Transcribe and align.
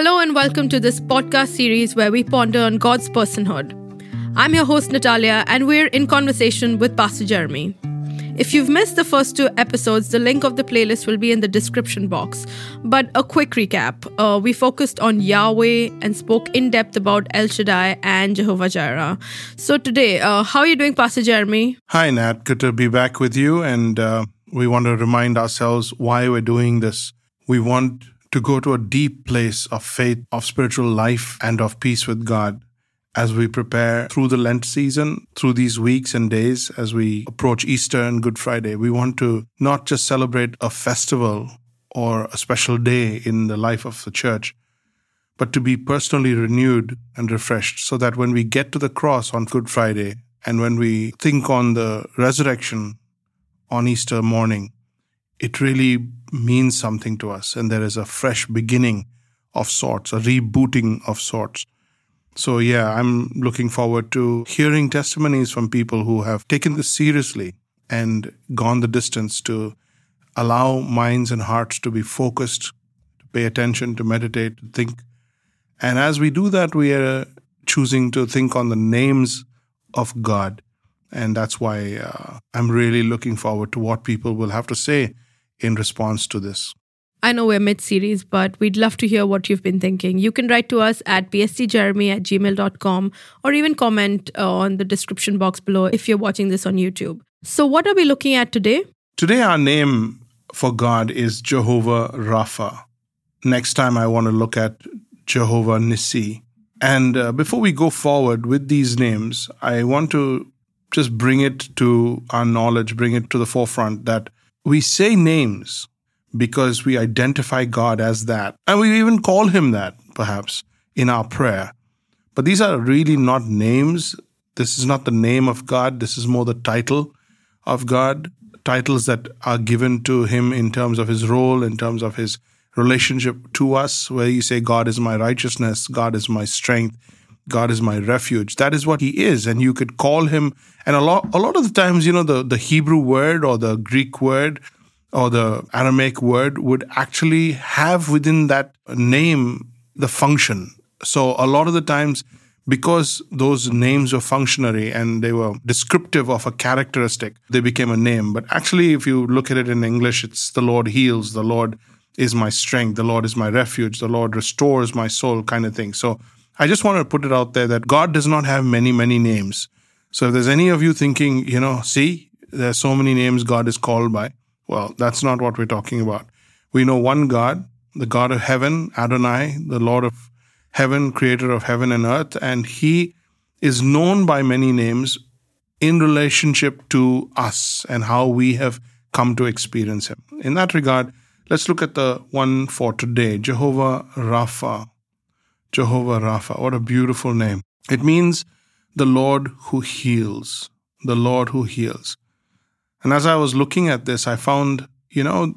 Hello 0.00 0.18
and 0.18 0.34
welcome 0.34 0.66
to 0.70 0.80
this 0.80 0.98
podcast 0.98 1.48
series 1.48 1.94
where 1.94 2.10
we 2.10 2.24
ponder 2.24 2.60
on 2.60 2.78
God's 2.78 3.10
personhood. 3.10 3.74
I'm 4.34 4.54
your 4.54 4.64
host, 4.64 4.92
Natalia, 4.92 5.44
and 5.46 5.66
we're 5.66 5.88
in 5.88 6.06
conversation 6.06 6.78
with 6.78 6.96
Pastor 6.96 7.26
Jeremy. 7.26 7.76
If 8.38 8.54
you've 8.54 8.70
missed 8.70 8.96
the 8.96 9.04
first 9.04 9.36
two 9.36 9.50
episodes, 9.58 10.08
the 10.08 10.18
link 10.18 10.42
of 10.42 10.56
the 10.56 10.64
playlist 10.64 11.06
will 11.06 11.18
be 11.18 11.32
in 11.32 11.40
the 11.40 11.48
description 11.48 12.08
box. 12.08 12.46
But 12.82 13.10
a 13.14 13.22
quick 13.22 13.50
recap 13.50 14.10
uh, 14.16 14.38
we 14.38 14.54
focused 14.54 15.00
on 15.00 15.20
Yahweh 15.20 15.90
and 16.00 16.16
spoke 16.16 16.48
in 16.54 16.70
depth 16.70 16.96
about 16.96 17.26
El 17.34 17.48
Shaddai 17.48 17.98
and 18.02 18.34
Jehovah 18.34 18.70
Jireh. 18.70 19.18
So, 19.56 19.76
today, 19.76 20.20
uh, 20.20 20.44
how 20.44 20.60
are 20.60 20.66
you 20.66 20.76
doing, 20.76 20.94
Pastor 20.94 21.20
Jeremy? 21.20 21.76
Hi, 21.90 22.08
Nat. 22.08 22.44
Good 22.44 22.60
to 22.60 22.72
be 22.72 22.88
back 22.88 23.20
with 23.20 23.36
you. 23.36 23.62
And 23.62 24.00
uh, 24.00 24.24
we 24.50 24.66
want 24.66 24.86
to 24.86 24.96
remind 24.96 25.36
ourselves 25.36 25.90
why 25.98 26.26
we're 26.30 26.40
doing 26.40 26.80
this. 26.80 27.12
We 27.46 27.60
want 27.60 28.06
to 28.32 28.40
go 28.40 28.60
to 28.60 28.74
a 28.74 28.78
deep 28.78 29.26
place 29.26 29.66
of 29.66 29.84
faith, 29.84 30.24
of 30.30 30.44
spiritual 30.44 30.88
life, 30.88 31.36
and 31.42 31.60
of 31.60 31.80
peace 31.80 32.06
with 32.06 32.24
God 32.24 32.62
as 33.16 33.34
we 33.34 33.48
prepare 33.48 34.06
through 34.08 34.28
the 34.28 34.36
Lent 34.36 34.64
season, 34.64 35.26
through 35.34 35.52
these 35.54 35.80
weeks 35.80 36.14
and 36.14 36.30
days 36.30 36.70
as 36.76 36.94
we 36.94 37.24
approach 37.26 37.64
Easter 37.64 38.00
and 38.00 38.22
Good 38.22 38.38
Friday. 38.38 38.76
We 38.76 38.90
want 38.90 39.16
to 39.18 39.46
not 39.58 39.86
just 39.86 40.06
celebrate 40.06 40.54
a 40.60 40.70
festival 40.70 41.50
or 41.90 42.26
a 42.26 42.36
special 42.36 42.78
day 42.78 43.20
in 43.24 43.48
the 43.48 43.56
life 43.56 43.84
of 43.84 44.04
the 44.04 44.12
church, 44.12 44.54
but 45.36 45.52
to 45.52 45.60
be 45.60 45.76
personally 45.76 46.34
renewed 46.34 46.96
and 47.16 47.30
refreshed 47.30 47.84
so 47.84 47.96
that 47.96 48.16
when 48.16 48.32
we 48.32 48.44
get 48.44 48.70
to 48.72 48.78
the 48.78 48.88
cross 48.88 49.34
on 49.34 49.44
Good 49.44 49.68
Friday 49.68 50.16
and 50.46 50.60
when 50.60 50.76
we 50.76 51.10
think 51.18 51.50
on 51.50 51.74
the 51.74 52.06
resurrection 52.16 52.98
on 53.70 53.88
Easter 53.88 54.22
morning, 54.22 54.72
it 55.40 55.60
really 55.60 55.96
means 56.32 56.78
something 56.78 57.18
to 57.18 57.30
us 57.30 57.56
and 57.56 57.70
there 57.70 57.82
is 57.82 57.96
a 57.96 58.04
fresh 58.04 58.46
beginning 58.46 59.06
of 59.54 59.68
sorts, 59.68 60.12
a 60.12 60.18
rebooting 60.18 61.00
of 61.06 61.20
sorts. 61.20 61.66
So, 62.36 62.58
yeah, 62.58 62.92
I'm 62.94 63.30
looking 63.34 63.68
forward 63.68 64.12
to 64.12 64.44
hearing 64.48 64.88
testimonies 64.88 65.50
from 65.50 65.68
people 65.68 66.04
who 66.04 66.22
have 66.22 66.46
taken 66.48 66.76
this 66.76 66.88
seriously 66.88 67.54
and 67.88 68.32
gone 68.54 68.80
the 68.80 68.88
distance 68.88 69.40
to 69.42 69.74
allow 70.36 70.80
minds 70.80 71.32
and 71.32 71.42
hearts 71.42 71.80
to 71.80 71.90
be 71.90 72.02
focused, 72.02 72.72
to 73.18 73.26
pay 73.32 73.44
attention, 73.44 73.96
to 73.96 74.04
meditate, 74.04 74.58
to 74.58 74.66
think. 74.72 75.02
And 75.82 75.98
as 75.98 76.20
we 76.20 76.30
do 76.30 76.48
that, 76.50 76.74
we 76.74 76.92
are 76.92 77.26
choosing 77.66 78.10
to 78.12 78.26
think 78.26 78.54
on 78.54 78.68
the 78.68 78.76
names 78.76 79.44
of 79.94 80.22
God. 80.22 80.62
And 81.10 81.36
that's 81.36 81.60
why 81.60 81.96
uh, 81.96 82.38
I'm 82.54 82.70
really 82.70 83.02
looking 83.02 83.36
forward 83.36 83.72
to 83.72 83.80
what 83.80 84.04
people 84.04 84.34
will 84.34 84.50
have 84.50 84.68
to 84.68 84.76
say 84.76 85.14
in 85.60 85.74
response 85.74 86.26
to 86.28 86.40
this. 86.40 86.74
I 87.22 87.32
know 87.32 87.44
we're 87.44 87.60
mid 87.60 87.80
series, 87.80 88.24
but 88.24 88.58
we'd 88.60 88.78
love 88.78 88.96
to 88.98 89.06
hear 89.06 89.26
what 89.26 89.50
you've 89.50 89.62
been 89.62 89.78
thinking. 89.78 90.18
You 90.18 90.32
can 90.32 90.48
write 90.48 90.70
to 90.70 90.80
us 90.80 91.02
at 91.04 91.30
pstjeremy 91.30 92.14
at 92.14 92.22
gmail.com 92.22 93.12
or 93.44 93.52
even 93.52 93.74
comment 93.74 94.30
uh, 94.38 94.50
on 94.50 94.78
the 94.78 94.84
description 94.84 95.36
box 95.36 95.60
below 95.60 95.84
if 95.86 96.08
you're 96.08 96.16
watching 96.16 96.48
this 96.48 96.64
on 96.64 96.76
YouTube. 96.76 97.20
So, 97.42 97.66
what 97.66 97.86
are 97.86 97.94
we 97.94 98.04
looking 98.04 98.34
at 98.34 98.52
today? 98.52 98.84
Today, 99.16 99.42
our 99.42 99.58
name 99.58 100.20
for 100.54 100.72
God 100.72 101.10
is 101.10 101.42
Jehovah 101.42 102.08
Rapha. 102.08 102.84
Next 103.44 103.74
time, 103.74 103.98
I 103.98 104.06
want 104.06 104.26
to 104.26 104.32
look 104.32 104.56
at 104.56 104.80
Jehovah 105.26 105.78
Nissi. 105.78 106.42
And 106.80 107.16
uh, 107.16 107.32
before 107.32 107.60
we 107.60 107.72
go 107.72 107.90
forward 107.90 108.46
with 108.46 108.68
these 108.68 108.98
names, 108.98 109.50
I 109.60 109.84
want 109.84 110.10
to 110.12 110.50
just 110.92 111.16
bring 111.16 111.40
it 111.40 111.74
to 111.76 112.22
our 112.30 112.44
knowledge, 112.44 112.96
bring 112.96 113.12
it 113.12 113.28
to 113.30 113.38
the 113.38 113.46
forefront 113.46 114.06
that 114.06 114.30
we 114.64 114.80
say 114.80 115.16
names 115.16 115.88
because 116.36 116.84
we 116.84 116.98
identify 116.98 117.64
God 117.64 118.00
as 118.00 118.26
that. 118.26 118.54
And 118.66 118.80
we 118.80 118.98
even 118.98 119.22
call 119.22 119.48
him 119.48 119.72
that, 119.72 119.94
perhaps, 120.14 120.62
in 120.94 121.08
our 121.08 121.26
prayer. 121.26 121.72
But 122.34 122.44
these 122.44 122.60
are 122.60 122.78
really 122.78 123.16
not 123.16 123.44
names. 123.44 124.14
This 124.54 124.78
is 124.78 124.86
not 124.86 125.04
the 125.04 125.10
name 125.10 125.48
of 125.48 125.66
God. 125.66 126.00
This 126.00 126.16
is 126.16 126.26
more 126.26 126.44
the 126.44 126.54
title 126.54 127.12
of 127.66 127.86
God, 127.86 128.30
titles 128.64 129.06
that 129.06 129.28
are 129.44 129.58
given 129.58 130.02
to 130.04 130.24
him 130.24 130.52
in 130.52 130.70
terms 130.70 130.98
of 130.98 131.08
his 131.08 131.28
role, 131.28 131.62
in 131.62 131.76
terms 131.76 132.02
of 132.02 132.16
his 132.16 132.38
relationship 132.76 133.52
to 133.54 133.74
us, 133.74 134.10
where 134.10 134.28
you 134.28 134.42
say, 134.42 134.60
God 134.60 134.86
is 134.86 135.00
my 135.00 135.16
righteousness, 135.16 135.88
God 135.88 136.14
is 136.14 136.28
my 136.28 136.44
strength, 136.44 136.96
God 137.50 137.70
is 137.70 137.82
my 137.82 137.98
refuge. 137.98 138.56
That 138.56 138.72
is 138.74 138.86
what 138.86 139.00
he 139.00 139.10
is. 139.22 139.46
And 139.46 139.60
you 139.60 139.74
could 139.74 139.96
call 139.96 140.26
him, 140.26 140.54
and 140.86 140.96
a 140.96 141.00
lot, 141.00 141.28
a 141.34 141.38
lot 141.38 141.56
of 141.56 141.64
the 141.64 141.74
times, 141.82 142.06
you 142.06 142.12
know, 142.12 142.22
the, 142.22 142.42
the 142.42 142.56
Hebrew 142.56 142.98
word 142.98 143.44
or 143.44 143.58
the 143.58 143.76
Greek 143.76 144.20
word 144.22 144.60
or 145.12 145.28
the 145.28 145.66
Aramaic 145.74 146.22
word 146.22 146.58
would 146.58 146.84
actually 146.96 147.52
have 147.52 148.08
within 148.08 148.46
that 148.46 148.74
name 148.88 149.68
the 149.96 150.08
function. 150.08 150.70
So 151.02 151.34
a 151.38 151.46
lot 151.46 151.66
of 151.66 151.74
the 151.74 151.80
times, 151.80 152.24
because 152.68 153.20
those 153.32 153.70
names 153.72 154.12
were 154.12 154.20
functionary 154.20 154.92
and 154.92 155.24
they 155.24 155.32
were 155.32 155.54
descriptive 155.66 156.30
of 156.30 156.46
a 156.46 156.52
characteristic, 156.52 157.36
they 157.50 157.60
became 157.60 157.90
a 157.90 157.96
name. 157.96 158.32
But 158.32 158.44
actually, 158.50 158.92
if 158.92 159.06
you 159.06 159.26
look 159.26 159.50
at 159.50 159.56
it 159.56 159.68
in 159.68 159.82
English, 159.82 160.22
it's 160.22 160.50
the 160.52 160.62
Lord 160.62 160.88
heals, 160.88 161.32
the 161.32 161.42
Lord 161.42 161.78
is 162.18 162.34
my 162.34 162.50
strength, 162.50 162.96
the 162.96 163.02
Lord 163.02 163.24
is 163.24 163.34
my 163.34 163.48
refuge, 163.48 163.98
the 163.98 164.08
Lord 164.08 164.36
restores 164.36 164.94
my 164.94 165.08
soul, 165.08 165.42
kind 165.42 165.66
of 165.66 165.74
thing. 165.74 165.92
So 165.94 166.20
I 166.58 166.66
just 166.66 166.84
want 166.84 166.98
to 166.98 167.04
put 167.04 167.24
it 167.24 167.32
out 167.32 167.54
there 167.54 167.66
that 167.68 167.86
God 167.86 168.12
does 168.12 168.26
not 168.26 168.44
have 168.44 168.64
many, 168.64 168.92
many 168.92 169.18
names. 169.18 169.68
So 170.10 170.26
if 170.26 170.32
there's 170.32 170.48
any 170.48 170.68
of 170.68 170.82
you 170.82 170.92
thinking, 170.92 171.46
you 171.46 171.60
know, 171.60 171.80
see, 171.82 172.30
there's 172.50 172.78
so 172.78 172.94
many 172.94 173.14
names 173.14 173.44
God 173.44 173.68
is 173.68 173.78
called 173.78 174.12
by, 174.12 174.32
well, 174.66 174.94
that's 174.98 175.22
not 175.22 175.40
what 175.40 175.56
we're 175.56 175.66
talking 175.66 176.00
about. 176.00 176.26
We 176.72 176.84
know 176.84 176.96
one 176.96 177.28
God, 177.28 177.66
the 177.94 178.06
God 178.06 178.30
of 178.30 178.40
heaven, 178.40 178.90
Adonai, 178.96 179.56
the 179.66 179.78
Lord 179.78 180.04
of 180.04 180.30
heaven, 180.72 181.12
creator 181.12 181.50
of 181.50 181.64
heaven 181.64 181.92
and 181.92 182.04
earth, 182.04 182.36
and 182.42 182.66
he 182.66 183.14
is 183.60 183.82
known 183.82 184.26
by 184.26 184.42
many 184.42 184.72
names 184.72 185.18
in 185.80 185.98
relationship 185.98 186.88
to 186.90 187.30
us 187.36 187.86
and 187.88 188.04
how 188.04 188.26
we 188.26 188.54
have 188.54 188.80
come 189.12 189.34
to 189.36 189.46
experience 189.46 190.08
him. 190.08 190.22
In 190.42 190.54
that 190.54 190.74
regard, 190.74 191.12
let's 191.48 191.68
look 191.68 191.82
at 191.82 191.94
the 191.94 192.22
one 192.30 192.66
for 192.66 192.92
today, 192.92 193.38
Jehovah 193.38 194.06
Rapha. 194.14 194.88
Jehovah 195.72 196.20
Rapha. 196.20 196.58
What 196.60 196.74
a 196.74 196.80
beautiful 196.80 197.34
name. 197.34 197.62
It 197.90 198.02
means 198.02 198.44
the 198.94 199.06
Lord 199.06 199.48
who 199.64 199.80
heals. 199.80 200.70
The 201.04 201.14
Lord 201.14 201.50
who 201.50 201.62
heals. 201.64 202.16
And 203.02 203.12
as 203.12 203.24
I 203.24 203.36
was 203.36 203.54
looking 203.54 203.88
at 203.88 204.04
this, 204.04 204.26
I 204.26 204.36
found, 204.36 204.86
you 205.10 205.24
know, 205.24 205.54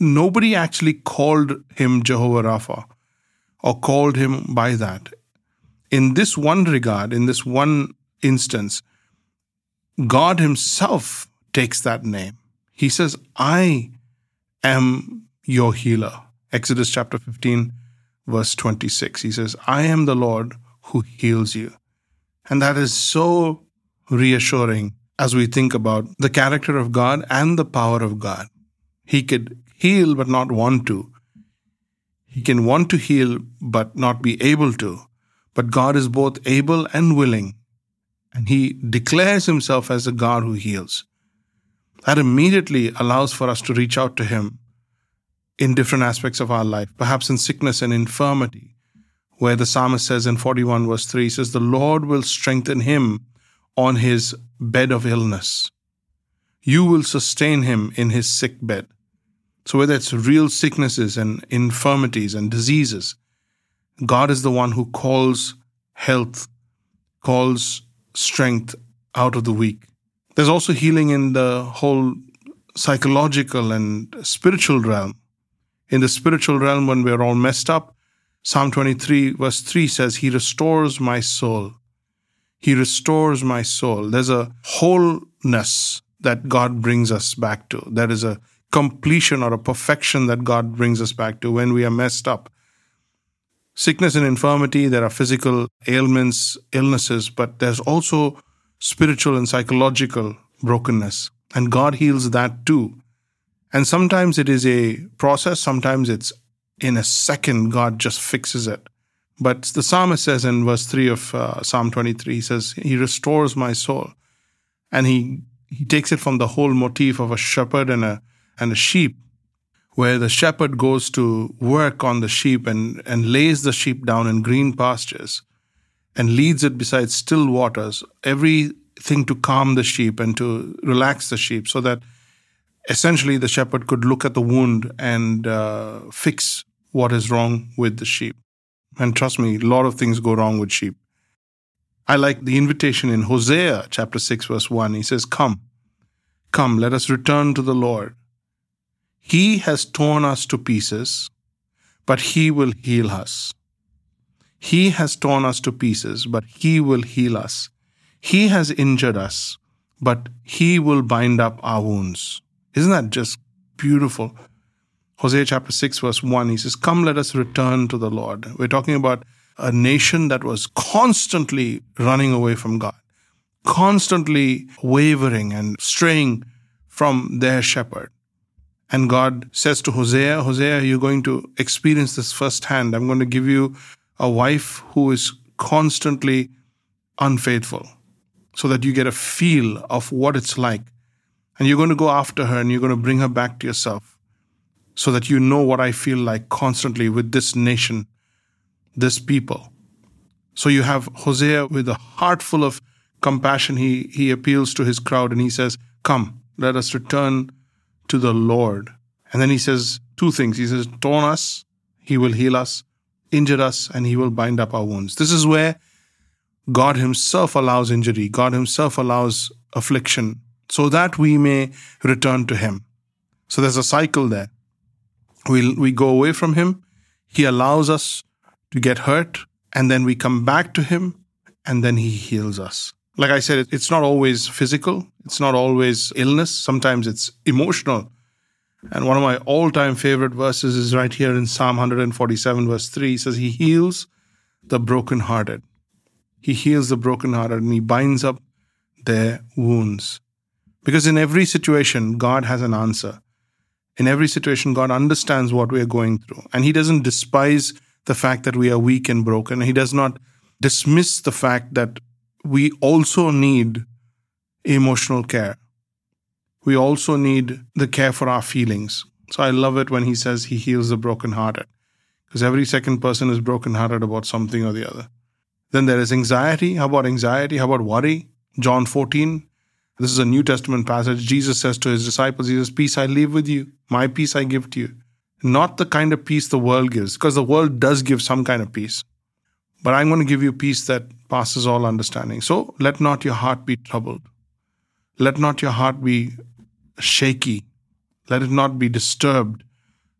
nobody 0.00 0.54
actually 0.54 0.94
called 0.94 1.52
him 1.74 2.02
Jehovah 2.02 2.42
Rapha 2.48 2.84
or 3.62 3.78
called 3.78 4.16
him 4.16 4.46
by 4.48 4.74
that. 4.76 5.12
In 5.90 6.14
this 6.14 6.38
one 6.38 6.64
regard, 6.64 7.12
in 7.12 7.26
this 7.26 7.44
one 7.44 7.94
instance, 8.22 8.82
God 10.06 10.40
Himself 10.40 11.28
takes 11.52 11.80
that 11.82 12.04
name. 12.04 12.38
He 12.72 12.88
says, 12.88 13.16
I 13.36 13.90
am 14.64 15.28
your 15.44 15.74
healer. 15.74 16.22
Exodus 16.52 16.90
chapter 16.90 17.18
15, 17.18 17.72
verse 18.26 18.54
26. 18.54 19.22
He 19.22 19.32
says, 19.32 19.56
I 19.66 19.82
am 19.82 20.04
the 20.04 20.14
Lord 20.14 20.54
who 20.86 21.00
heals 21.00 21.54
you. 21.54 21.74
And 22.48 22.60
that 22.60 22.76
is 22.76 22.92
so 22.92 23.64
reassuring 24.10 24.94
as 25.18 25.34
we 25.34 25.46
think 25.46 25.74
about 25.74 26.06
the 26.18 26.30
character 26.30 26.76
of 26.76 26.92
God 26.92 27.24
and 27.30 27.58
the 27.58 27.64
power 27.64 28.02
of 28.02 28.18
God. 28.18 28.46
He 29.04 29.22
could 29.22 29.58
heal 29.76 30.14
but 30.14 30.28
not 30.28 30.50
want 30.50 30.86
to. 30.86 31.12
He 32.26 32.40
can 32.40 32.64
want 32.64 32.88
to 32.90 32.96
heal 32.96 33.38
but 33.60 33.96
not 33.96 34.22
be 34.22 34.42
able 34.42 34.72
to. 34.74 35.00
But 35.54 35.70
God 35.70 35.96
is 35.96 36.08
both 36.08 36.46
able 36.46 36.86
and 36.94 37.16
willing. 37.16 37.56
And 38.32 38.48
He 38.48 38.72
declares 38.72 39.46
Himself 39.46 39.90
as 39.90 40.06
the 40.06 40.12
God 40.12 40.42
who 40.42 40.54
heals. 40.54 41.04
That 42.06 42.18
immediately 42.18 42.88
allows 42.98 43.32
for 43.32 43.48
us 43.48 43.60
to 43.62 43.74
reach 43.74 43.98
out 43.98 44.16
to 44.16 44.24
Him 44.24 44.58
in 45.62 45.74
different 45.74 46.02
aspects 46.02 46.40
of 46.40 46.50
our 46.50 46.64
life, 46.64 46.92
perhaps 46.98 47.30
in 47.30 47.38
sickness 47.38 47.82
and 47.82 47.92
infirmity, 47.92 48.74
where 49.38 49.54
the 49.54 49.64
psalmist 49.64 50.04
says 50.04 50.26
in 50.26 50.36
41 50.36 50.88
verse 50.88 51.06
3 51.06 51.28
says, 51.28 51.52
The 51.52 51.60
Lord 51.60 52.04
will 52.04 52.22
strengthen 52.22 52.80
him 52.80 53.26
on 53.76 53.94
his 53.96 54.34
bed 54.58 54.90
of 54.90 55.06
illness. 55.06 55.70
You 56.62 56.84
will 56.84 57.04
sustain 57.04 57.62
him 57.62 57.92
in 57.94 58.10
his 58.10 58.28
sick 58.28 58.56
bed. 58.60 58.88
So, 59.64 59.78
whether 59.78 59.94
it's 59.94 60.12
real 60.12 60.48
sicknesses 60.48 61.16
and 61.16 61.46
infirmities 61.48 62.34
and 62.34 62.50
diseases, 62.50 63.14
God 64.04 64.32
is 64.32 64.42
the 64.42 64.50
one 64.50 64.72
who 64.72 64.86
calls 64.86 65.54
health, 65.92 66.48
calls 67.22 67.82
strength 68.14 68.74
out 69.14 69.36
of 69.36 69.44
the 69.44 69.52
weak. 69.52 69.84
There's 70.34 70.48
also 70.48 70.72
healing 70.72 71.10
in 71.10 71.34
the 71.34 71.62
whole 71.62 72.16
psychological 72.74 73.70
and 73.70 74.12
spiritual 74.26 74.80
realm. 74.80 75.21
In 75.92 76.00
the 76.00 76.08
spiritual 76.08 76.58
realm, 76.58 76.86
when 76.86 77.02
we're 77.02 77.22
all 77.22 77.34
messed 77.34 77.68
up, 77.68 77.94
Psalm 78.42 78.70
23, 78.70 79.34
verse 79.34 79.60
3 79.60 79.86
says, 79.86 80.16
He 80.16 80.30
restores 80.30 80.98
my 80.98 81.20
soul. 81.20 81.74
He 82.58 82.74
restores 82.74 83.44
my 83.44 83.60
soul. 83.62 84.08
There's 84.08 84.30
a 84.30 84.52
wholeness 84.64 86.00
that 86.18 86.48
God 86.48 86.80
brings 86.80 87.12
us 87.12 87.34
back 87.34 87.68
to. 87.68 87.86
There 87.90 88.10
is 88.10 88.24
a 88.24 88.40
completion 88.70 89.42
or 89.42 89.52
a 89.52 89.58
perfection 89.58 90.28
that 90.28 90.44
God 90.44 90.76
brings 90.76 91.02
us 91.02 91.12
back 91.12 91.42
to 91.42 91.52
when 91.52 91.74
we 91.74 91.84
are 91.84 91.90
messed 91.90 92.26
up. 92.26 92.48
sickness 93.74 94.14
and 94.14 94.26
infirmity, 94.26 94.86
there 94.88 95.04
are 95.04 95.10
physical 95.10 95.66
ailments, 95.86 96.58
illnesses, 96.72 97.30
but 97.30 97.58
there's 97.58 97.80
also 97.80 98.38
spiritual 98.78 99.36
and 99.36 99.48
psychological 99.48 100.36
brokenness. 100.62 101.30
And 101.54 101.70
God 101.70 101.96
heals 101.96 102.30
that 102.30 102.64
too. 102.66 103.01
And 103.72 103.86
sometimes 103.86 104.38
it 104.38 104.48
is 104.48 104.66
a 104.66 104.98
process, 105.18 105.60
sometimes 105.60 106.08
it's 106.08 106.32
in 106.80 106.96
a 106.96 107.04
second, 107.04 107.70
God 107.70 107.98
just 107.98 108.20
fixes 108.20 108.66
it. 108.66 108.86
But 109.40 109.62
the 109.62 109.82
psalmist 109.82 110.24
says 110.24 110.44
in 110.44 110.64
verse 110.64 110.86
3 110.86 111.08
of 111.08 111.34
uh, 111.34 111.62
Psalm 111.62 111.90
23, 111.90 112.34
he 112.34 112.40
says, 112.40 112.72
He 112.72 112.96
restores 112.96 113.56
my 113.56 113.72
soul. 113.72 114.12
And 114.90 115.06
he, 115.06 115.42
he 115.66 115.84
takes 115.84 116.12
it 116.12 116.20
from 116.20 116.38
the 116.38 116.48
whole 116.48 116.74
motif 116.74 117.18
of 117.18 117.30
a 117.30 117.36
shepherd 117.36 117.88
and 117.88 118.04
a, 118.04 118.22
and 118.60 118.72
a 118.72 118.76
sheep, 118.76 119.16
where 119.92 120.18
the 120.18 120.28
shepherd 120.28 120.76
goes 120.76 121.08
to 121.10 121.54
work 121.60 122.04
on 122.04 122.20
the 122.20 122.28
sheep 122.28 122.66
and, 122.66 123.02
and 123.06 123.32
lays 123.32 123.62
the 123.62 123.72
sheep 123.72 124.04
down 124.04 124.26
in 124.26 124.42
green 124.42 124.74
pastures 124.74 125.42
and 126.14 126.36
leads 126.36 126.62
it 126.62 126.76
beside 126.76 127.10
still 127.10 127.46
waters, 127.46 128.04
everything 128.22 129.24
to 129.24 129.34
calm 129.34 129.74
the 129.74 129.82
sheep 129.82 130.20
and 130.20 130.36
to 130.36 130.78
relax 130.82 131.30
the 131.30 131.36
sheep, 131.36 131.66
so 131.66 131.80
that 131.80 132.00
essentially 132.88 133.36
the 133.36 133.48
shepherd 133.48 133.86
could 133.86 134.04
look 134.04 134.24
at 134.24 134.34
the 134.34 134.40
wound 134.40 134.92
and 134.98 135.46
uh, 135.46 136.00
fix 136.10 136.64
what 136.90 137.12
is 137.12 137.30
wrong 137.30 137.70
with 137.76 137.98
the 137.98 138.04
sheep. 138.04 138.36
And 138.98 139.16
trust 139.16 139.38
me, 139.38 139.56
a 139.56 139.60
lot 139.60 139.86
of 139.86 139.94
things 139.94 140.20
go 140.20 140.34
wrong 140.34 140.58
with 140.58 140.70
sheep. 140.70 140.96
I 142.06 142.16
like 142.16 142.44
the 142.44 142.58
invitation 142.58 143.10
in 143.10 143.22
Hosea 143.22 143.86
chapter 143.90 144.18
6, 144.18 144.46
verse 144.46 144.70
1. 144.70 144.94
He 144.94 145.02
says, 145.02 145.24
Come, 145.24 145.60
come, 146.50 146.78
let 146.78 146.92
us 146.92 147.08
return 147.08 147.54
to 147.54 147.62
the 147.62 147.74
Lord. 147.74 148.14
He 149.20 149.58
has 149.58 149.84
torn 149.84 150.24
us 150.24 150.44
to 150.46 150.58
pieces, 150.58 151.30
but 152.04 152.20
He 152.20 152.50
will 152.50 152.72
heal 152.82 153.10
us. 153.10 153.54
He 154.58 154.90
has 154.90 155.16
torn 155.16 155.44
us 155.44 155.60
to 155.60 155.72
pieces, 155.72 156.26
but 156.26 156.44
He 156.44 156.80
will 156.80 157.02
heal 157.02 157.36
us. 157.36 157.70
He 158.20 158.48
has 158.48 158.70
injured 158.70 159.16
us, 159.16 159.56
but 160.00 160.28
He 160.42 160.78
will 160.78 161.02
bind 161.02 161.40
up 161.40 161.60
our 161.62 161.82
wounds. 161.82 162.42
Isn't 162.74 162.90
that 162.90 163.10
just 163.10 163.38
beautiful? 163.76 164.36
Hosea 165.18 165.44
chapter 165.44 165.72
6, 165.72 165.98
verse 165.98 166.22
1, 166.22 166.48
he 166.48 166.56
says, 166.56 166.74
Come, 166.74 167.04
let 167.04 167.18
us 167.18 167.34
return 167.34 167.86
to 167.88 167.98
the 167.98 168.10
Lord. 168.10 168.46
We're 168.58 168.68
talking 168.68 168.94
about 168.94 169.24
a 169.58 169.70
nation 169.70 170.28
that 170.28 170.42
was 170.42 170.66
constantly 170.66 171.82
running 171.98 172.32
away 172.32 172.54
from 172.54 172.78
God, 172.78 172.94
constantly 173.64 174.66
wavering 174.82 175.52
and 175.52 175.76
straying 175.78 176.44
from 176.88 177.38
their 177.40 177.62
shepherd. 177.62 178.10
And 178.90 179.08
God 179.08 179.48
says 179.52 179.80
to 179.82 179.90
Hosea, 179.92 180.42
Hosea, 180.42 180.80
you're 180.80 180.98
going 180.98 181.22
to 181.24 181.50
experience 181.58 182.16
this 182.16 182.32
firsthand. 182.32 182.94
I'm 182.94 183.06
going 183.06 183.20
to 183.20 183.26
give 183.26 183.46
you 183.46 183.76
a 184.18 184.28
wife 184.28 184.82
who 184.92 185.10
is 185.10 185.32
constantly 185.56 186.50
unfaithful 187.18 187.86
so 188.56 188.68
that 188.68 188.84
you 188.84 188.92
get 188.92 189.06
a 189.06 189.12
feel 189.12 189.78
of 189.88 190.12
what 190.12 190.36
it's 190.36 190.58
like. 190.58 190.82
And 191.58 191.68
you're 191.68 191.76
going 191.76 191.88
to 191.90 191.94
go 191.94 192.10
after 192.10 192.46
her 192.46 192.60
and 192.60 192.70
you're 192.70 192.80
going 192.80 192.90
to 192.90 192.96
bring 192.96 193.18
her 193.18 193.28
back 193.28 193.58
to 193.60 193.66
yourself 193.66 194.18
so 194.94 195.10
that 195.12 195.30
you 195.30 195.38
know 195.40 195.62
what 195.62 195.80
I 195.80 195.92
feel 195.92 196.18
like 196.18 196.48
constantly 196.48 197.08
with 197.08 197.32
this 197.32 197.54
nation, 197.54 198.06
this 198.96 199.18
people. 199.18 199.72
So 200.54 200.68
you 200.68 200.82
have 200.82 201.08
Hosea 201.14 201.66
with 201.66 201.88
a 201.88 201.94
heart 201.94 202.42
full 202.42 202.64
of 202.64 202.80
compassion. 203.20 203.76
He, 203.76 204.10
he 204.12 204.30
appeals 204.30 204.74
to 204.74 204.84
his 204.84 204.98
crowd 204.98 205.32
and 205.32 205.40
he 205.40 205.50
says, 205.50 205.78
Come, 206.02 206.42
let 206.58 206.76
us 206.76 206.94
return 206.94 207.50
to 208.08 208.18
the 208.18 208.34
Lord. 208.34 208.90
And 209.32 209.40
then 209.40 209.50
he 209.50 209.58
says 209.58 210.00
two 210.16 210.30
things. 210.30 210.58
He 210.58 210.66
says, 210.66 210.86
Torn 211.00 211.24
us, 211.24 211.64
he 211.98 212.18
will 212.18 212.32
heal 212.32 212.56
us, 212.56 212.84
injure 213.30 213.62
us, 213.62 213.88
and 213.92 214.06
he 214.06 214.16
will 214.16 214.30
bind 214.30 214.60
up 214.60 214.74
our 214.74 214.84
wounds. 214.84 215.16
This 215.16 215.32
is 215.32 215.46
where 215.46 215.78
God 216.70 216.96
himself 216.96 217.54
allows 217.54 217.90
injury, 217.90 218.28
God 218.28 218.52
himself 218.52 218.98
allows 218.98 219.50
affliction, 219.72 220.40
so 220.72 220.88
that 220.88 221.18
we 221.18 221.36
may 221.36 221.70
return 222.02 222.46
to 222.46 222.56
him. 222.56 222.84
So 223.46 223.60
there's 223.60 223.76
a 223.76 223.88
cycle 223.96 224.28
there. 224.28 224.48
We 225.48 225.74
we 225.74 225.92
go 225.92 226.08
away 226.08 226.32
from 226.32 226.54
him. 226.54 226.70
He 227.38 227.44
allows 227.44 227.90
us 227.96 228.06
to 228.70 228.80
get 228.86 229.04
hurt 229.08 229.40
and 229.74 229.90
then 229.90 230.04
we 230.04 230.14
come 230.24 230.44
back 230.46 230.72
to 230.74 230.82
him 230.92 231.02
and 231.66 231.84
then 231.84 231.98
he 232.04 232.10
heals 232.28 232.58
us. 232.68 232.78
Like 233.18 233.34
i 233.38 233.40
said 233.40 233.66
it's 233.78 233.90
not 233.90 234.02
always 234.10 234.48
physical. 234.60 235.06
It's 235.26 235.40
not 235.40 235.54
always 235.54 235.98
illness. 236.24 236.50
Sometimes 236.68 237.06
it's 237.06 237.30
emotional. 237.44 238.10
And 238.90 239.06
one 239.06 239.18
of 239.18 239.22
my 239.22 239.36
all-time 239.54 239.94
favorite 240.06 240.34
verses 240.46 240.74
is 240.74 240.96
right 241.00 241.12
here 241.20 241.36
in 241.42 241.46
psalm 241.46 241.76
147 241.76 242.66
verse 242.72 242.88
3 242.88 243.10
he 243.10 243.18
says 243.18 243.36
he 243.36 243.50
heals 243.50 244.06
the 244.72 244.80
brokenhearted. 244.80 245.62
He 246.40 246.54
heals 246.64 246.88
the 246.88 247.00
brokenhearted 247.06 247.62
and 247.62 247.72
he 247.72 247.80
binds 247.94 248.24
up 248.24 248.42
their 249.04 249.40
wounds 249.56 250.20
because 250.84 251.06
in 251.06 251.18
every 251.18 251.44
situation 251.44 252.18
god 252.18 252.44
has 252.44 252.62
an 252.62 252.74
answer 252.74 253.20
in 253.98 254.08
every 254.08 254.28
situation, 254.28 254.74
God 254.74 254.90
understands 254.90 255.52
what 255.52 255.70
we 255.70 255.80
are 255.80 255.86
going 255.86 256.18
through. 256.18 256.42
And 256.52 256.64
He 256.64 256.72
doesn't 256.72 257.02
despise 257.02 257.72
the 258.06 258.14
fact 258.14 258.44
that 258.44 258.56
we 258.56 258.70
are 258.70 258.78
weak 258.78 259.08
and 259.08 259.24
broken. 259.24 259.60
He 259.60 259.72
does 259.72 259.92
not 259.92 260.18
dismiss 260.60 261.20
the 261.20 261.32
fact 261.32 261.74
that 261.74 262.00
we 262.44 262.72
also 262.80 263.30
need 263.30 263.84
emotional 264.64 265.22
care. 265.22 265.56
We 266.64 266.76
also 266.76 267.16
need 267.16 267.60
the 267.74 267.88
care 267.88 268.12
for 268.12 268.28
our 268.28 268.42
feelings. 268.42 269.04
So 269.30 269.42
I 269.42 269.50
love 269.50 269.76
it 269.76 269.90
when 269.90 270.04
He 270.04 270.14
says 270.14 270.44
He 270.44 270.56
heals 270.56 270.88
the 270.88 270.96
brokenhearted, 270.96 271.66
because 272.26 272.42
every 272.42 272.64
second 272.64 273.00
person 273.00 273.30
is 273.30 273.40
brokenhearted 273.40 274.02
about 274.02 274.26
something 274.26 274.64
or 274.64 274.72
the 274.72 274.88
other. 274.88 275.08
Then 275.70 275.86
there 275.86 276.00
is 276.00 276.12
anxiety. 276.12 276.74
How 276.74 276.86
about 276.86 277.06
anxiety? 277.06 277.58
How 277.58 277.64
about 277.64 277.82
worry? 277.82 278.28
John 278.58 278.84
14, 278.84 279.46
this 280.02 280.10
is 280.10 280.18
a 280.18 280.24
New 280.24 280.42
Testament 280.42 280.84
passage. 280.84 281.20
Jesus 281.20 281.60
says 281.60 281.78
to 281.78 281.88
his 281.88 282.04
disciples, 282.04 282.48
He 282.48 282.56
says, 282.56 282.70
Peace 282.70 282.98
I 282.98 283.06
leave 283.06 283.32
with 283.32 283.46
you, 283.46 283.70
my 283.88 284.08
peace 284.08 284.34
I 284.34 284.42
give 284.42 284.68
to 284.70 284.80
you. 284.80 284.94
Not 285.44 285.76
the 285.76 285.86
kind 285.86 286.12
of 286.12 286.24
peace 286.24 286.48
the 286.48 286.58
world 286.58 286.90
gives, 286.90 287.14
because 287.14 287.36
the 287.36 287.44
world 287.44 287.78
does 287.78 288.02
give 288.02 288.20
some 288.20 288.44
kind 288.44 288.62
of 288.62 288.72
peace. 288.72 289.04
But 289.84 289.94
I'm 289.94 290.08
going 290.08 290.18
to 290.18 290.26
give 290.26 290.42
you 290.42 290.52
peace 290.52 290.88
that 290.88 291.04
passes 291.28 291.68
all 291.68 291.86
understanding. 291.86 292.40
So 292.40 292.74
let 292.80 293.00
not 293.00 293.24
your 293.24 293.34
heart 293.34 293.64
be 293.64 293.76
troubled. 293.76 294.22
Let 295.20 295.38
not 295.38 295.62
your 295.62 295.70
heart 295.70 296.02
be 296.02 296.32
shaky. 296.98 297.62
Let 298.28 298.42
it 298.42 298.50
not 298.50 298.80
be 298.80 298.88
disturbed. 298.88 299.62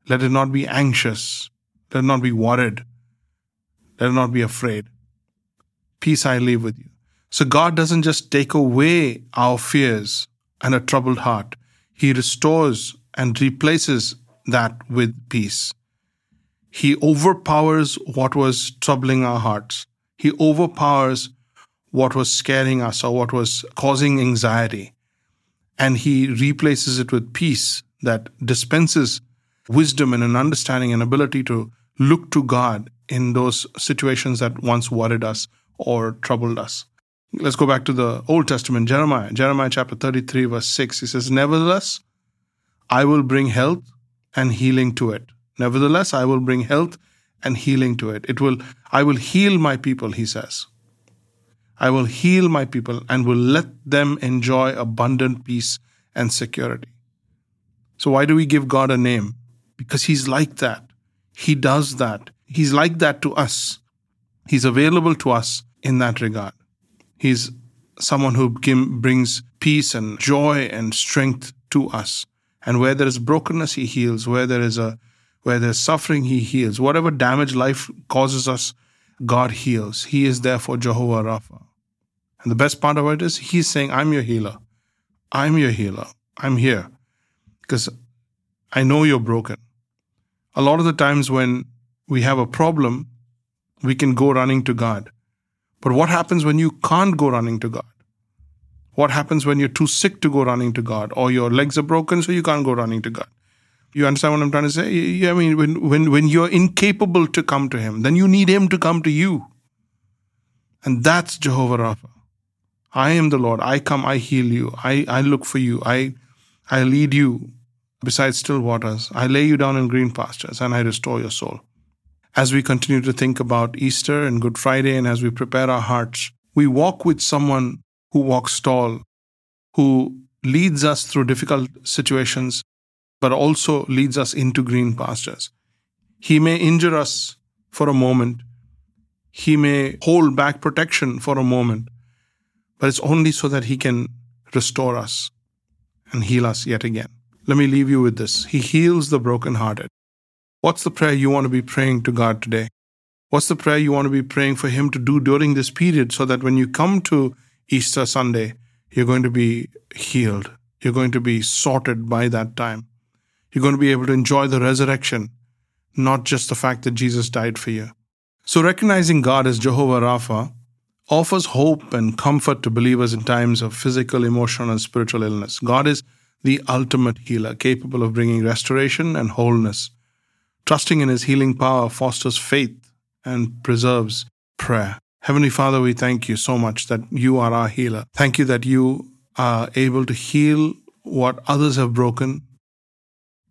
Let 0.09 0.23
it 0.23 0.31
not 0.31 0.53
be 0.53 0.65
anxious. 0.65 1.51
Let 1.93 2.05
it 2.05 2.07
not 2.07 2.23
be 2.23 2.31
worried. 2.31 2.85
Let 3.99 4.11
it 4.11 4.15
not 4.15 4.33
be 4.33 4.43
afraid. 4.43 4.87
Peace 5.99 6.25
I 6.25 6.39
leave 6.39 6.63
with 6.63 6.79
you. 6.79 6.92
So 7.33 7.47
God 7.47 7.75
doesn't 7.75 8.03
just 8.03 8.31
take 8.31 8.53
away 8.53 9.25
our 9.33 9.57
fears 9.57 10.29
and 10.61 10.75
a 10.75 10.81
troubled 10.81 11.21
heart, 11.21 11.57
He 11.95 12.13
restores 12.13 12.95
and 13.15 13.41
replaces 13.41 14.17
that 14.47 14.77
with 14.91 15.29
peace. 15.31 15.73
He 16.71 16.97
overpowers 17.03 17.95
what 18.15 18.37
was 18.37 18.73
troubling 18.81 19.25
our 19.25 19.39
hearts. 19.39 19.87
He 20.19 20.33
overpowers 20.39 21.31
what 21.91 22.15
was 22.15 22.31
scaring 22.31 22.83
us 22.83 23.03
or 23.03 23.15
what 23.15 23.33
was 23.33 23.65
causing 23.77 24.21
anxiety. 24.21 24.93
And 25.79 25.99
he 25.99 26.29
replaces 26.29 26.99
it 26.99 27.13
with 27.13 27.33
peace 27.33 27.83
that 28.03 28.29
dispenses 28.45 29.21
wisdom 29.69 30.13
and 30.13 30.23
an 30.23 30.37
understanding 30.37 30.93
and 30.93 31.03
ability 31.03 31.45
to 31.45 31.73
look 31.99 32.31
to 32.33 32.43
God 32.43 32.91
in 33.09 33.33
those 33.33 33.67
situations 33.77 34.39
that 34.41 34.63
once 34.63 34.91
worried 34.91 35.25
us 35.25 35.49
or 35.79 36.13
troubled 36.23 36.59
us. 36.59 36.87
Let's 37.35 37.57
go 37.57 37.67
back 37.67 37.87
to 37.87 37.95
the 37.95 38.23
Old 38.29 38.47
Testament, 38.47 38.89
Jeremiah. 38.89 39.33
Jeremiah 39.33 39.71
chapter 39.71 39.97
33, 39.97 40.45
verse 40.45 40.67
6. 40.67 41.01
He 41.01 41.07
says, 41.07 41.31
Nevertheless, 41.31 42.01
I 42.91 43.07
will 43.07 43.23
bring 43.23 43.47
health 43.47 43.85
and 44.37 44.53
healing 44.53 44.95
to 44.97 45.13
it. 45.13 45.25
Nevertheless, 45.59 46.13
I 46.13 46.27
will 46.27 46.41
bring 46.41 46.63
health 46.63 46.99
and 47.43 47.57
healing 47.57 47.97
to 47.97 48.11
it. 48.11 48.27
It 48.29 48.41
will, 48.41 48.59
I 48.91 49.03
will 49.03 49.17
heal 49.17 49.59
my 49.59 49.79
people, 49.79 50.13
he 50.13 50.27
says. 50.27 50.67
I 51.79 51.91
will 51.91 52.05
heal 52.05 52.49
my 52.49 52.65
people 52.65 53.01
and 53.09 53.27
will 53.27 53.35
let 53.35 53.67
them 53.85 54.19
enjoy 54.21 54.75
abundant 54.75 55.45
peace 55.45 55.79
and 56.15 56.33
security. 56.33 56.89
So, 57.97 58.11
why 58.11 58.25
do 58.25 58.35
we 58.35 58.47
give 58.47 58.69
God 58.69 58.91
a 58.91 58.97
name? 58.97 59.35
Because 59.77 60.05
He's 60.05 60.29
like 60.29 60.57
that. 60.57 60.85
He 61.35 61.55
does 61.55 61.97
that. 61.97 62.31
He's 62.45 62.73
like 62.73 62.99
that 62.99 63.23
to 63.23 63.35
us. 63.35 63.79
He's 64.49 64.65
available 64.65 65.15
to 65.17 65.31
us 65.31 65.63
in 65.83 65.99
that 65.99 66.21
regard. 66.21 66.53
He's 67.23 67.53
someone 68.01 68.35
who 68.35 68.49
brings 68.51 69.45
peace 69.61 69.95
and 69.95 70.19
joy 70.19 70.63
and 70.73 70.93
strength 70.93 71.53
to 71.71 71.89
us. 71.91 72.27
And 72.67 72.81
where 72.81 72.97
there 72.97 73.07
is 73.07 73.21
brokenness, 73.21 73.75
he 73.75 73.87
heals. 73.87 74.27
Where 74.27 74.45
there 74.45 74.61
is 74.61 74.77
a 74.77 74.99
where 75.45 75.61
there's 75.61 75.79
suffering, 75.79 76.25
he 76.25 76.41
heals. 76.41 76.81
Whatever 76.81 77.13
damage 77.13 77.55
life 77.55 77.89
causes 78.09 78.49
us, 78.49 78.75
God 79.25 79.53
heals. 79.53 80.03
He 80.07 80.25
is 80.25 80.41
therefore 80.41 80.79
Jehovah 80.79 81.23
Rapha. 81.23 81.63
And 82.43 82.51
the 82.51 82.57
best 82.57 82.81
part 82.81 82.99
of 82.99 83.07
it 83.07 83.23
is 83.23 83.37
he's 83.37 83.69
saying, 83.69 83.93
I'm 83.93 84.13
your 84.13 84.23
healer. 84.23 84.57
I'm 85.31 85.57
your 85.57 85.71
healer. 85.71 86.09
I'm 86.39 86.57
here. 86.57 86.89
Because 87.61 87.89
I 88.73 88.83
know 88.83 89.05
you're 89.05 89.21
broken. 89.21 89.59
A 90.57 90.63
lot 90.63 90.81
of 90.81 90.87
the 90.87 90.93
times 90.93 91.31
when 91.31 91.67
we 92.09 92.23
have 92.23 92.39
a 92.39 92.49
problem, 92.49 93.07
we 93.81 93.95
can 93.95 94.17
go 94.17 94.33
running 94.33 94.65
to 94.65 94.75
God. 94.75 95.13
But 95.83 95.93
what 95.93 96.09
happens 96.09 96.45
when 96.45 96.59
you 96.59 96.71
can't 96.85 97.17
go 97.17 97.29
running 97.29 97.61
to 97.61 97.69
God? 97.69 97.85
What 98.95 99.11
happens 99.11 99.45
when 99.45 99.59
you're 99.59 99.69
too 99.69 99.87
sick 99.87 100.21
to 100.23 100.31
go 100.31 100.45
running 100.45 100.73
to 100.75 100.83
God 100.83 101.13
or 101.17 101.31
your 101.31 101.51
legs 101.51 101.77
are 101.77 101.83
broken 101.83 102.23
so 102.23 102.33
you 102.33 102.43
can't 102.43 102.65
go 102.65 102.73
running 102.73 103.03
to 103.03 103.11
God? 103.11 103.27
You 103.95 104.07
understand 104.07 104.35
what 104.35 104.43
I'm 104.43 104.51
trying 104.51 104.65
to 104.65 104.71
say? 104.71 104.91
Yeah, 104.91 105.33
I 105.33 105.35
mean, 105.35 105.57
when, 105.57 105.89
when, 105.89 106.11
when 106.11 106.29
you're 106.29 106.49
incapable 106.49 107.27
to 107.27 107.43
come 107.43 107.69
to 107.71 107.79
Him, 107.79 108.03
then 108.03 108.17
you 108.17 108.29
need 108.29 108.49
Him 108.49 108.69
to 108.69 108.79
come 108.79 109.03
to 109.03 109.11
you. 109.11 109.47
And 110.85 111.05
that's 111.05 111.37
Jehovah 111.37 111.79
Rapha. 111.79 112.09
I 112.95 113.11
am 113.11 113.31
the 113.31 113.39
Lord. 113.39 113.61
I 113.61 113.79
come, 113.81 114.05
I 114.05 114.19
heal 114.19 114.47
you. 114.47 114.73
I, 114.85 115.05
I 115.09 115.21
look 115.21 115.45
for 115.45 115.59
you. 115.59 115.83
I, 115.85 116.15
I 116.71 116.85
lead 116.85 117.13
you 117.13 117.51
beside 118.05 118.35
still 118.35 118.61
waters. 118.61 119.11
I 119.15 119.27
lay 119.27 119.45
you 119.45 119.57
down 119.57 119.77
in 119.77 119.89
green 119.89 120.11
pastures 120.11 120.61
and 120.61 120.75
I 120.75 120.81
restore 120.81 121.21
your 121.21 121.31
soul. 121.31 121.61
As 122.35 122.51
we 122.51 122.63
continue 122.63 123.03
to 123.03 123.13
think 123.13 123.41
about 123.41 123.77
Easter 123.77 124.23
and 124.23 124.41
Good 124.41 124.57
Friday 124.57 124.97
and 124.97 125.07
as 125.07 125.23
we 125.23 125.29
prepare 125.29 125.69
our 125.71 125.83
hearts, 125.83 126.31
we 126.55 126.67
walk 126.67 127.05
with 127.05 127.21
someone 127.21 127.83
who 128.13 128.21
walks 128.21 128.59
tall, 128.59 129.03
who 129.75 130.17
leads 130.43 130.83
us 130.83 131.05
through 131.05 131.25
difficult 131.25 131.69
situations, 131.85 132.63
but 133.21 133.33
also 133.33 133.85
leads 133.85 134.17
us 134.17 134.33
into 134.33 134.63
green 134.63 134.95
pastures. 134.95 135.51
He 136.21 136.39
may 136.39 136.57
injure 136.57 136.97
us 136.97 137.37
for 137.71 137.91
a 137.91 137.95
moment. 137.95 138.41
He 139.31 139.59
may 139.59 139.99
hold 140.01 140.35
back 140.35 140.63
protection 140.63 141.19
for 141.19 141.39
a 141.39 141.45
moment, 141.45 141.89
but 142.79 142.87
it's 142.87 143.01
only 143.01 143.33
so 143.33 143.47
that 143.49 143.65
He 143.65 143.77
can 143.77 144.09
restore 144.55 144.97
us 144.97 145.31
and 146.13 146.25
heal 146.25 146.47
us 146.47 146.67
yet 146.67 146.83
again. 146.83 147.09
Let 147.47 147.59
me 147.59 147.67
leave 147.67 147.91
you 147.91 148.01
with 148.01 148.17
this. 148.17 148.47
He 148.47 148.61
heals 148.61 149.11
the 149.11 149.21
brokenhearted. 149.21 149.89
What's 150.63 150.85
the 150.85 150.93
prayer 150.93 151.13
you 151.13 151.29
want 151.29 151.45
to 151.45 151.49
be 151.49 151.61
praying 151.61 152.05
to 152.05 152.13
God 152.13 152.41
today? 152.41 152.69
What's 153.31 153.49
the 153.49 153.57
prayer 153.57 153.79
you 153.79 153.91
want 153.91 154.07
to 154.07 154.11
be 154.11 154.23
praying 154.23 154.55
for 154.55 154.69
Him 154.69 154.91
to 154.91 154.99
do 155.01 155.19
during 155.19 155.55
this 155.55 155.71
period 155.71 156.13
so 156.13 156.25
that 156.25 156.45
when 156.45 156.57
you 156.57 156.69
come 156.69 157.01
to 157.01 157.35
Easter 157.69 158.07
Sunday, 158.07 158.55
you're 158.93 159.05
going 159.05 159.25
to 159.25 159.31
be 159.31 159.71
healed. 159.93 160.53
You're 160.81 160.93
going 160.93 161.11
to 161.11 161.21
be 161.21 161.43
sorted 161.43 162.09
by 162.09 162.29
that 162.29 162.55
time. 162.55 162.87
You're 163.51 163.63
going 163.63 163.75
to 163.75 163.81
be 163.81 163.91
able 163.91 164.07
to 164.07 164.13
enjoy 164.13 164.47
the 164.47 164.61
resurrection, 164.61 165.31
not 165.97 166.23
just 166.23 166.49
the 166.49 166.55
fact 166.55 166.85
that 166.85 166.93
Jesus 166.93 167.29
died 167.29 167.59
for 167.59 167.71
you. 167.71 167.89
So, 168.45 168.63
recognizing 168.63 169.21
God 169.21 169.49
as 169.49 169.59
Jehovah 169.59 170.07
Rapha 170.07 170.53
offers 171.09 171.47
hope 171.47 171.93
and 171.93 172.17
comfort 172.17 172.63
to 172.63 172.71
believers 172.71 173.13
in 173.13 173.23
times 173.23 173.63
of 173.63 173.75
physical, 173.75 174.23
emotional, 174.23 174.71
and 174.71 174.81
spiritual 174.81 175.25
illness. 175.25 175.59
God 175.59 175.89
is 175.89 176.05
the 176.45 176.63
ultimate 176.69 177.19
healer, 177.19 177.57
capable 177.57 178.05
of 178.05 178.13
bringing 178.13 178.45
restoration 178.45 179.17
and 179.17 179.31
wholeness. 179.31 179.91
Trusting 180.65 181.01
in 181.01 181.09
His 181.09 181.25
healing 181.25 181.57
power 181.57 181.89
fosters 181.89 182.39
faith 182.39 182.93
and 183.25 183.63
preserves 183.63 184.27
prayer. 184.59 184.99
Heavenly 185.23 185.51
Father, 185.51 185.81
we 185.81 185.93
thank 185.93 186.29
you 186.29 186.37
so 186.37 186.59
much 186.59 186.89
that 186.89 187.01
you 187.11 187.39
are 187.39 187.53
our 187.53 187.69
healer. 187.69 188.05
Thank 188.15 188.39
you 188.39 188.45
that 188.47 188.65
you 188.65 189.09
are 189.37 189.69
able 189.77 190.05
to 190.07 190.13
heal 190.13 190.75
what 191.03 191.39
others 191.47 191.77
have 191.77 191.93
broken. 191.93 192.43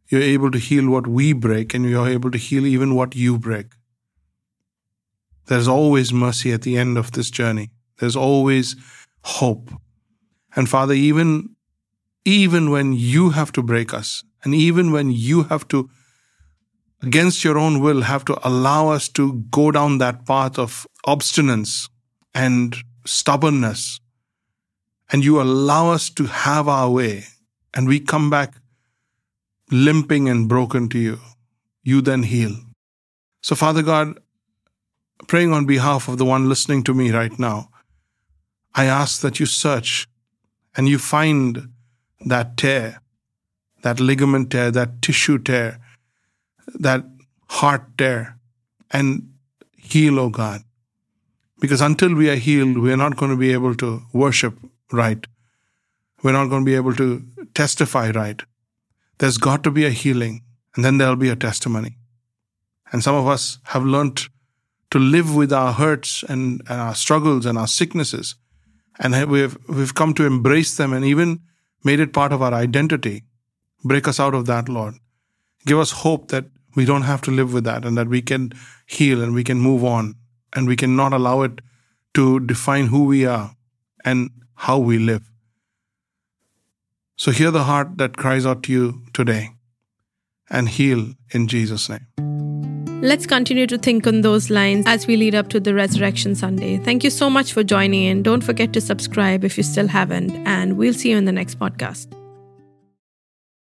You're 0.09 0.21
able 0.21 0.51
to 0.51 0.57
heal 0.57 0.89
what 0.89 1.07
we 1.07 1.31
break, 1.31 1.73
and 1.73 1.89
you're 1.89 2.07
able 2.07 2.31
to 2.31 2.37
heal 2.37 2.65
even 2.65 2.95
what 2.95 3.15
you 3.15 3.37
break. 3.37 3.67
There's 5.47 5.67
always 5.67 6.11
mercy 6.11 6.51
at 6.51 6.63
the 6.63 6.77
end 6.77 6.97
of 6.97 7.13
this 7.13 7.29
journey. 7.29 7.71
There's 7.99 8.15
always 8.15 8.75
hope. 9.23 9.71
And 10.55 10.67
Father, 10.67 10.93
even, 10.93 11.55
even 12.25 12.69
when 12.69 12.93
you 12.93 13.29
have 13.29 13.51
to 13.53 13.63
break 13.63 13.93
us, 13.93 14.23
and 14.43 14.53
even 14.53 14.91
when 14.91 15.11
you 15.11 15.43
have 15.43 15.67
to 15.69 15.89
against 17.01 17.43
your 17.43 17.57
own 17.57 17.79
will, 17.79 18.01
have 18.01 18.25
to 18.25 18.47
allow 18.47 18.89
us 18.89 19.09
to 19.09 19.43
go 19.51 19.71
down 19.71 19.97
that 19.97 20.25
path 20.25 20.59
of 20.59 20.87
obstinance 21.05 21.89
and 22.33 22.75
stubbornness. 23.05 23.99
And 25.11 25.25
you 25.25 25.41
allow 25.41 25.91
us 25.91 26.09
to 26.11 26.25
have 26.25 26.67
our 26.67 26.89
way, 26.89 27.25
and 27.73 27.87
we 27.87 27.99
come 27.99 28.29
back 28.29 28.55
limping 29.69 30.29
and 30.29 30.47
broken 30.47 30.87
to 30.89 30.99
you. 30.99 31.19
You 31.83 32.01
then 32.01 32.23
heal. 32.23 32.55
So, 33.41 33.55
Father 33.55 33.81
God, 33.81 34.19
praying 35.27 35.51
on 35.51 35.65
behalf 35.65 36.07
of 36.07 36.17
the 36.17 36.25
one 36.25 36.47
listening 36.47 36.83
to 36.83 36.93
me 36.93 37.11
right 37.11 37.37
now, 37.37 37.69
I 38.73 38.85
ask 38.85 39.21
that 39.21 39.39
you 39.39 39.45
search 39.45 40.07
and 40.77 40.87
you 40.87 40.97
find 40.97 41.69
that 42.25 42.55
tear, 42.55 43.01
that 43.81 43.99
ligament 43.99 44.51
tear, 44.51 44.71
that 44.71 45.01
tissue 45.01 45.39
tear 45.39 45.80
that 46.67 47.05
heart 47.47 47.83
there 47.97 48.37
and 48.91 49.33
heal, 49.77 50.19
oh 50.19 50.29
God. 50.29 50.61
Because 51.59 51.81
until 51.81 52.15
we 52.15 52.29
are 52.29 52.35
healed, 52.35 52.77
we 52.77 52.91
are 52.91 52.97
not 52.97 53.17
going 53.17 53.31
to 53.31 53.37
be 53.37 53.53
able 53.53 53.75
to 53.75 54.01
worship 54.13 54.57
right. 54.91 55.25
We're 56.23 56.31
not 56.31 56.49
going 56.49 56.63
to 56.63 56.65
be 56.65 56.75
able 56.75 56.95
to 56.95 57.23
testify 57.53 58.11
right. 58.11 58.41
There's 59.19 59.37
got 59.37 59.63
to 59.63 59.71
be 59.71 59.85
a 59.85 59.91
healing, 59.91 60.43
and 60.75 60.83
then 60.83 60.97
there'll 60.97 61.15
be 61.15 61.29
a 61.29 61.35
testimony. 61.35 61.97
And 62.91 63.03
some 63.03 63.15
of 63.15 63.27
us 63.27 63.59
have 63.65 63.85
learned 63.85 64.27
to 64.91 64.99
live 64.99 65.35
with 65.35 65.53
our 65.53 65.73
hurts 65.73 66.23
and, 66.23 66.61
and 66.67 66.81
our 66.81 66.95
struggles 66.95 67.45
and 67.45 67.57
our 67.57 67.67
sicknesses. 67.67 68.35
And 68.99 69.29
we've, 69.29 69.57
we've 69.69 69.95
come 69.95 70.13
to 70.15 70.25
embrace 70.25 70.75
them 70.75 70.93
and 70.93 71.05
even 71.05 71.39
made 71.83 71.99
it 71.99 72.13
part 72.13 72.33
of 72.33 72.41
our 72.41 72.53
identity. 72.53 73.23
Break 73.83 74.07
us 74.07 74.19
out 74.19 74.35
of 74.35 74.45
that, 74.47 74.69
Lord. 74.69 74.95
Give 75.65 75.79
us 75.79 75.91
hope 75.91 76.29
that 76.29 76.45
we 76.75 76.85
don't 76.85 77.03
have 77.03 77.21
to 77.23 77.31
live 77.31 77.53
with 77.53 77.63
that 77.65 77.85
and 77.85 77.97
that 77.97 78.07
we 78.07 78.21
can 78.21 78.53
heal 78.85 79.21
and 79.21 79.33
we 79.33 79.43
can 79.43 79.59
move 79.59 79.83
on 79.83 80.15
and 80.53 80.67
we 80.67 80.75
can 80.75 80.95
not 80.95 81.13
allow 81.13 81.41
it 81.41 81.61
to 82.13 82.39
define 82.39 82.87
who 82.87 83.05
we 83.05 83.25
are 83.25 83.55
and 84.03 84.29
how 84.55 84.77
we 84.77 84.97
live. 84.97 85.29
So 87.15 87.31
hear 87.31 87.51
the 87.51 87.63
heart 87.63 87.97
that 87.97 88.17
cries 88.17 88.45
out 88.45 88.63
to 88.63 88.71
you 88.71 89.01
today 89.13 89.51
and 90.49 90.67
heal 90.67 91.13
in 91.31 91.47
Jesus' 91.47 91.87
name. 91.89 92.07
Let's 93.03 93.25
continue 93.25 93.65
to 93.65 93.79
think 93.79 94.05
on 94.05 94.21
those 94.21 94.51
lines 94.51 94.85
as 94.85 95.07
we 95.07 95.17
lead 95.17 95.33
up 95.33 95.49
to 95.49 95.59
the 95.59 95.73
Resurrection 95.73 96.35
Sunday. 96.35 96.77
Thank 96.77 97.03
you 97.03 97.09
so 97.09 97.31
much 97.31 97.51
for 97.51 97.63
joining 97.63 98.03
in. 98.03 98.21
Don't 98.21 98.43
forget 98.43 98.73
to 98.73 98.81
subscribe 98.81 99.43
if 99.43 99.57
you 99.57 99.63
still 99.63 99.87
haven't, 99.87 100.31
and 100.45 100.77
we'll 100.77 100.93
see 100.93 101.09
you 101.09 101.17
in 101.17 101.25
the 101.25 101.31
next 101.31 101.57
podcast. 101.57 102.20